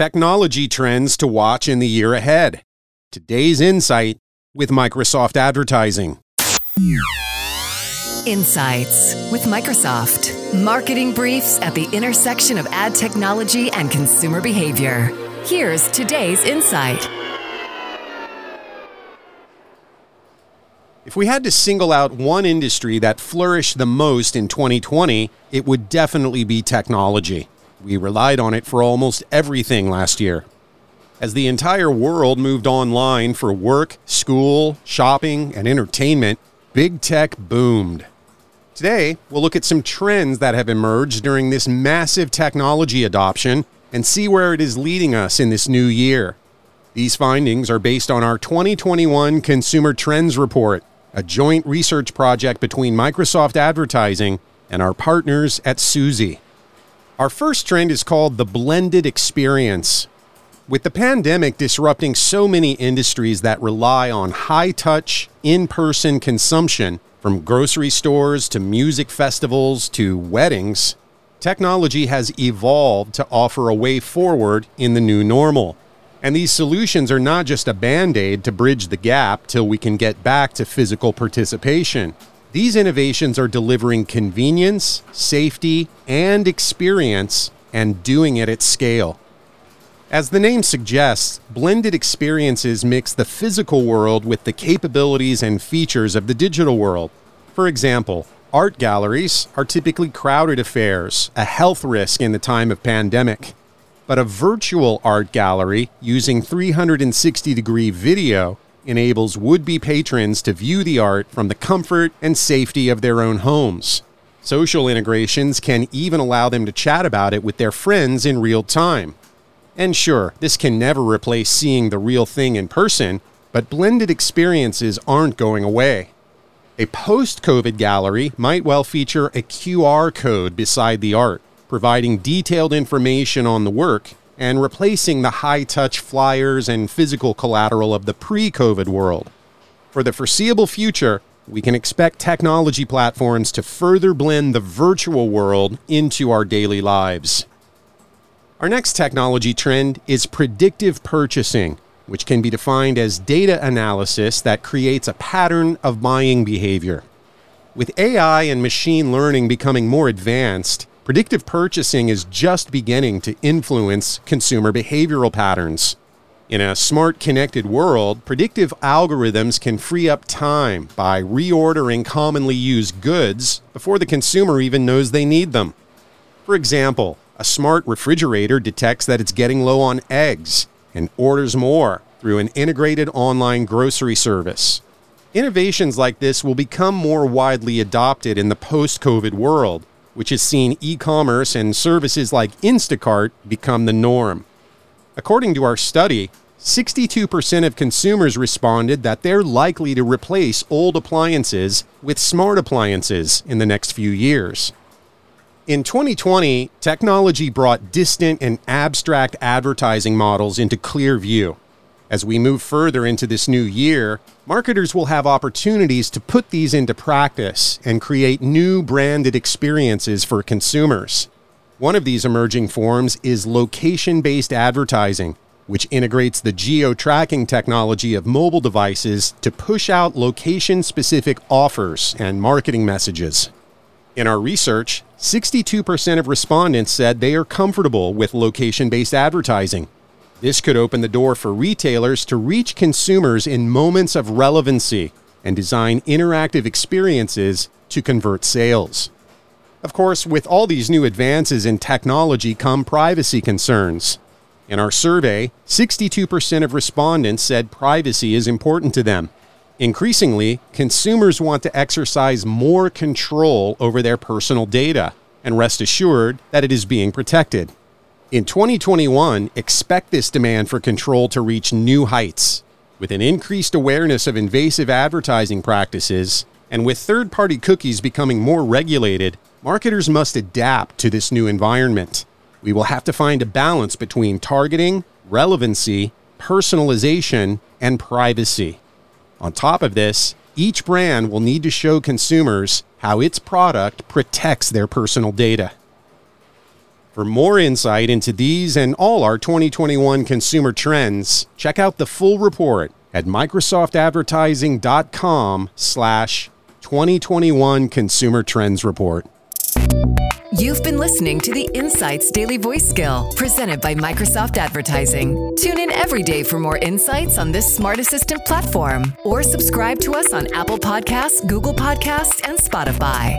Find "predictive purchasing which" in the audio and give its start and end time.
150.26-152.24